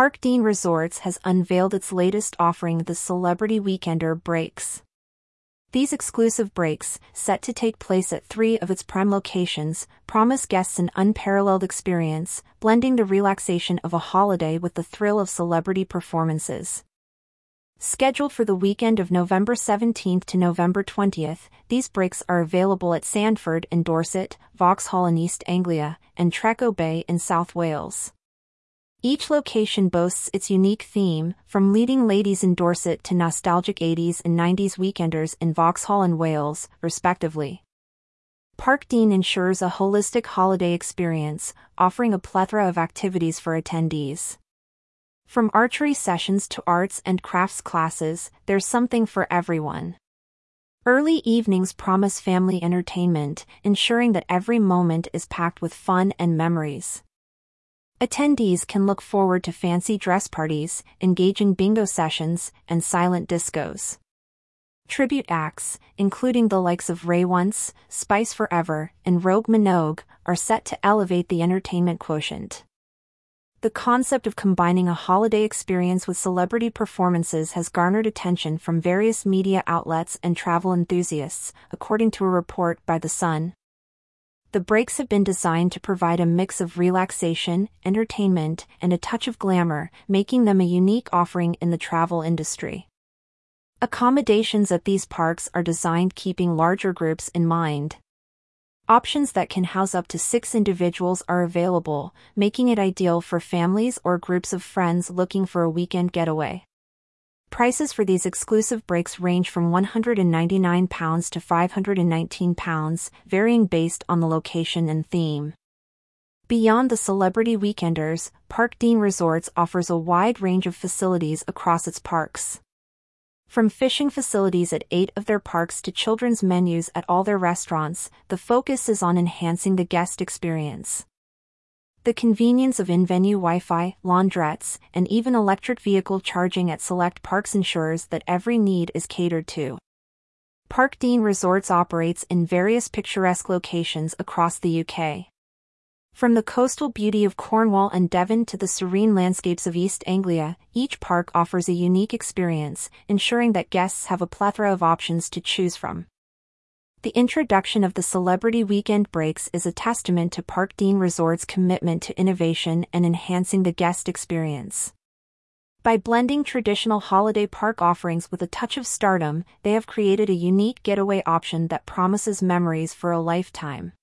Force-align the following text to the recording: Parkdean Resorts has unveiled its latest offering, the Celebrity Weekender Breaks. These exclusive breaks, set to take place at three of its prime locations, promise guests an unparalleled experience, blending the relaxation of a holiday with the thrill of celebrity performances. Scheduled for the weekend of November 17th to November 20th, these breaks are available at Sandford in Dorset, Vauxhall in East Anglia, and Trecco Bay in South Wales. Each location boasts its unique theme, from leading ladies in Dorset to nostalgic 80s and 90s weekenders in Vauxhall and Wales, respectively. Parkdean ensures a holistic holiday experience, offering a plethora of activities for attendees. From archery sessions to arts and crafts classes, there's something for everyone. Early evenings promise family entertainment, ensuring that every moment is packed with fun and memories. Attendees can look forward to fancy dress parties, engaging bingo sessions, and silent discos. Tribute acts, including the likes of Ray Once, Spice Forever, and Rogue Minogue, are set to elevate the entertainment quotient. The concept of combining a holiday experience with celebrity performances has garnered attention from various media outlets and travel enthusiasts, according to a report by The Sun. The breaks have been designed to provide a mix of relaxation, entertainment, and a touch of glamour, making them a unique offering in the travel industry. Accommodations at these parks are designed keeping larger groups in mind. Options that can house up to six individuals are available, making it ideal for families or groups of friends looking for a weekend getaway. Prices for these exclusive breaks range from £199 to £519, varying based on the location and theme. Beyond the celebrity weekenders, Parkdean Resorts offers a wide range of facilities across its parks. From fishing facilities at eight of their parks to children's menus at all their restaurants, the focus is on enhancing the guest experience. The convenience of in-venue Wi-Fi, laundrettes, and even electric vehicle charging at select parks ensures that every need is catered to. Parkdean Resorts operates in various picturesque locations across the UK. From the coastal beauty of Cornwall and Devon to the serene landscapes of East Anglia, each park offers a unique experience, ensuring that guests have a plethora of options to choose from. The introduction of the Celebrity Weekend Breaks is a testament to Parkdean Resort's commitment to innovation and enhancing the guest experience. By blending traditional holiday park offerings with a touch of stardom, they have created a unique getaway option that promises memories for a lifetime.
Parkdean 0.00 0.42
Resorts 0.42 1.00
has 1.00 1.20
unveiled 1.26 1.74
its 1.74 1.92
latest 1.92 2.34
offering, 2.38 2.78
the 2.78 2.94
Celebrity 2.94 3.60
Weekender 3.60 4.14
Breaks. 4.14 4.82
These 5.72 5.92
exclusive 5.92 6.54
breaks, 6.54 6.98
set 7.12 7.42
to 7.42 7.52
take 7.52 7.78
place 7.78 8.10
at 8.10 8.24
three 8.24 8.58
of 8.60 8.70
its 8.70 8.82
prime 8.82 9.10
locations, 9.10 9.86
promise 10.06 10.46
guests 10.46 10.78
an 10.78 10.90
unparalleled 10.96 11.62
experience, 11.62 12.42
blending 12.60 12.96
the 12.96 13.04
relaxation 13.04 13.78
of 13.84 13.92
a 13.92 13.98
holiday 13.98 14.56
with 14.56 14.72
the 14.72 14.82
thrill 14.82 15.20
of 15.20 15.28
celebrity 15.28 15.84
performances. 15.84 16.82
Scheduled 17.78 18.32
for 18.32 18.46
the 18.46 18.56
weekend 18.56 19.00
of 19.00 19.10
November 19.10 19.54
17th 19.54 20.24
to 20.24 20.38
November 20.38 20.82
20th, 20.82 21.50
these 21.68 21.90
breaks 21.90 22.22
are 22.26 22.40
available 22.40 22.94
at 22.94 23.04
Sandford 23.04 23.66
in 23.70 23.82
Dorset, 23.82 24.38
Vauxhall 24.54 25.04
in 25.04 25.18
East 25.18 25.44
Anglia, 25.46 25.98
and 26.16 26.32
Trecco 26.32 26.74
Bay 26.74 27.04
in 27.06 27.18
South 27.18 27.54
Wales. 27.54 28.14
Each 29.02 29.30
location 29.30 29.88
boasts 29.88 30.28
its 30.34 30.50
unique 30.50 30.82
theme, 30.82 31.34
from 31.46 31.72
leading 31.72 32.06
ladies 32.06 32.44
in 32.44 32.54
Dorset 32.54 33.02
to 33.04 33.14
nostalgic 33.14 33.76
80s 33.76 34.20
and 34.26 34.38
90s 34.38 34.76
weekenders 34.76 35.36
in 35.40 35.54
Vauxhall 35.54 36.02
and 36.02 36.18
Wales, 36.18 36.68
respectively. 36.82 37.64
Parkdean 38.58 39.10
ensures 39.10 39.62
a 39.62 39.70
holistic 39.70 40.26
holiday 40.26 40.74
experience, 40.74 41.54
offering 41.78 42.12
a 42.12 42.18
plethora 42.18 42.68
of 42.68 42.76
activities 42.76 43.40
for 43.40 43.58
attendees. 43.58 44.36
From 45.26 45.50
archery 45.54 45.94
sessions 45.94 46.46
to 46.48 46.62
arts 46.66 47.00
and 47.06 47.22
crafts 47.22 47.62
classes, 47.62 48.30
there's 48.44 48.66
something 48.66 49.06
for 49.06 49.26
everyone. 49.32 49.96
Early 50.84 51.22
evenings 51.24 51.72
promise 51.72 52.20
family 52.20 52.62
entertainment, 52.62 53.46
ensuring 53.64 54.12
that 54.12 54.26
every 54.28 54.58
moment 54.58 55.08
is 55.14 55.24
packed 55.24 55.62
with 55.62 55.72
fun 55.72 56.12
and 56.18 56.36
memories. 56.36 57.02
Attendees 58.00 58.66
can 58.66 58.86
look 58.86 59.02
forward 59.02 59.44
to 59.44 59.52
fancy 59.52 59.98
dress 59.98 60.26
parties, 60.26 60.82
engaging 61.02 61.52
bingo 61.52 61.84
sessions, 61.84 62.50
and 62.66 62.82
silent 62.82 63.28
discos. 63.28 63.98
Tribute 64.88 65.26
acts, 65.28 65.78
including 65.98 66.48
the 66.48 66.62
likes 66.62 66.88
of 66.88 67.06
Ray 67.06 67.26
Once, 67.26 67.74
Spice 67.90 68.32
Forever, 68.32 68.92
and 69.04 69.22
Rogue 69.22 69.48
Minogue, 69.48 70.00
are 70.24 70.34
set 70.34 70.64
to 70.64 70.86
elevate 70.86 71.28
the 71.28 71.42
entertainment 71.42 72.00
quotient. 72.00 72.64
The 73.60 73.68
concept 73.68 74.26
of 74.26 74.34
combining 74.34 74.88
a 74.88 74.94
holiday 74.94 75.42
experience 75.42 76.08
with 76.08 76.16
celebrity 76.16 76.70
performances 76.70 77.52
has 77.52 77.68
garnered 77.68 78.06
attention 78.06 78.56
from 78.56 78.80
various 78.80 79.26
media 79.26 79.62
outlets 79.66 80.18
and 80.22 80.34
travel 80.34 80.72
enthusiasts, 80.72 81.52
according 81.70 82.12
to 82.12 82.24
a 82.24 82.30
report 82.30 82.80
by 82.86 82.98
The 82.98 83.10
Sun. 83.10 83.52
The 84.52 84.58
breaks 84.58 84.98
have 84.98 85.08
been 85.08 85.22
designed 85.22 85.70
to 85.72 85.80
provide 85.80 86.18
a 86.18 86.26
mix 86.26 86.60
of 86.60 86.76
relaxation, 86.76 87.68
entertainment, 87.84 88.66
and 88.80 88.92
a 88.92 88.98
touch 88.98 89.28
of 89.28 89.38
glamour, 89.38 89.92
making 90.08 90.44
them 90.44 90.60
a 90.60 90.64
unique 90.64 91.08
offering 91.12 91.54
in 91.60 91.70
the 91.70 91.78
travel 91.78 92.20
industry. 92.20 92.88
Accommodations 93.80 94.72
at 94.72 94.86
these 94.86 95.04
parks 95.04 95.48
are 95.54 95.62
designed 95.62 96.16
keeping 96.16 96.56
larger 96.56 96.92
groups 96.92 97.28
in 97.28 97.46
mind. 97.46 97.96
Options 98.88 99.30
that 99.32 99.48
can 99.48 99.62
house 99.62 99.94
up 99.94 100.08
to 100.08 100.18
six 100.18 100.52
individuals 100.52 101.22
are 101.28 101.44
available, 101.44 102.12
making 102.34 102.66
it 102.66 102.78
ideal 102.78 103.20
for 103.20 103.38
families 103.38 104.00
or 104.02 104.18
groups 104.18 104.52
of 104.52 104.64
friends 104.64 105.10
looking 105.10 105.46
for 105.46 105.62
a 105.62 105.70
weekend 105.70 106.10
getaway. 106.10 106.64
Prices 107.50 107.92
for 107.92 108.04
these 108.04 108.26
exclusive 108.26 108.86
breaks 108.86 109.18
range 109.18 109.50
from 109.50 109.72
£199 109.72 111.30
to 111.30 111.40
£519, 111.40 113.10
varying 113.26 113.66
based 113.66 114.04
on 114.08 114.20
the 114.20 114.28
location 114.28 114.88
and 114.88 115.04
theme. 115.06 115.54
Beyond 116.46 116.90
the 116.90 116.96
celebrity 116.96 117.56
weekenders, 117.56 118.30
Parkdean 118.48 119.00
Resorts 119.00 119.50
offers 119.56 119.90
a 119.90 119.96
wide 119.96 120.40
range 120.40 120.66
of 120.66 120.74
facilities 120.74 121.44
across 121.46 121.86
its 121.86 121.98
parks. 121.98 122.60
From 123.46 123.68
fishing 123.68 124.10
facilities 124.10 124.72
at 124.72 124.84
eight 124.92 125.10
of 125.16 125.26
their 125.26 125.40
parks 125.40 125.82
to 125.82 125.92
children's 125.92 126.42
menus 126.42 126.88
at 126.94 127.04
all 127.08 127.24
their 127.24 127.36
restaurants, 127.36 128.10
the 128.28 128.38
focus 128.38 128.88
is 128.88 129.02
on 129.02 129.18
enhancing 129.18 129.74
the 129.74 129.84
guest 129.84 130.22
experience. 130.22 131.04
The 132.04 132.14
convenience 132.14 132.80
of 132.80 132.88
in-venue 132.88 133.36
Wi-Fi, 133.36 133.94
laundrettes, 134.02 134.78
and 134.94 135.06
even 135.08 135.34
electric 135.34 135.80
vehicle 135.80 136.18
charging 136.20 136.70
at 136.70 136.80
select 136.80 137.22
parks 137.22 137.54
ensures 137.54 138.06
that 138.06 138.24
every 138.26 138.56
need 138.56 138.90
is 138.94 139.06
catered 139.06 139.46
to. 139.48 139.76
Parkdean 140.70 141.22
Resorts 141.22 141.70
operates 141.70 142.24
in 142.30 142.46
various 142.46 142.88
picturesque 142.88 143.50
locations 143.50 144.14
across 144.18 144.58
the 144.58 144.80
UK. 144.80 145.26
From 146.14 146.32
the 146.32 146.42
coastal 146.42 146.88
beauty 146.88 147.26
of 147.26 147.36
Cornwall 147.36 147.90
and 147.90 148.08
Devon 148.08 148.46
to 148.46 148.56
the 148.56 148.66
serene 148.66 149.14
landscapes 149.14 149.66
of 149.66 149.76
East 149.76 150.02
Anglia, 150.06 150.56
each 150.72 151.00
park 151.00 151.30
offers 151.34 151.68
a 151.68 151.74
unique 151.74 152.14
experience, 152.14 152.88
ensuring 153.08 153.52
that 153.52 153.68
guests 153.68 154.06
have 154.06 154.22
a 154.22 154.26
plethora 154.26 154.72
of 154.72 154.82
options 154.82 155.28
to 155.28 155.40
choose 155.42 155.76
from. 155.76 156.06
The 157.02 157.16
introduction 157.16 157.82
of 157.82 157.94
the 157.94 158.02
Celebrity 158.02 158.62
Weekend 158.62 159.10
Breaks 159.10 159.48
is 159.54 159.64
a 159.64 159.72
testament 159.72 160.34
to 160.34 160.42
Parkdean 160.42 161.00
Resort's 161.00 161.46
commitment 161.46 162.02
to 162.02 162.20
innovation 162.20 162.84
and 162.92 163.06
enhancing 163.06 163.62
the 163.62 163.72
guest 163.72 164.06
experience. 164.06 164.92
By 165.82 165.96
blending 165.96 166.44
traditional 166.44 167.00
holiday 167.00 167.46
park 167.46 167.80
offerings 167.80 168.30
with 168.30 168.42
a 168.42 168.46
touch 168.46 168.76
of 168.76 168.86
stardom, 168.86 169.46
they 169.62 169.72
have 169.72 169.86
created 169.86 170.28
a 170.28 170.34
unique 170.34 170.82
getaway 170.82 171.22
option 171.24 171.68
that 171.68 171.86
promises 171.86 172.42
memories 172.42 172.92
for 172.92 173.12
a 173.12 173.18
lifetime. 173.18 173.94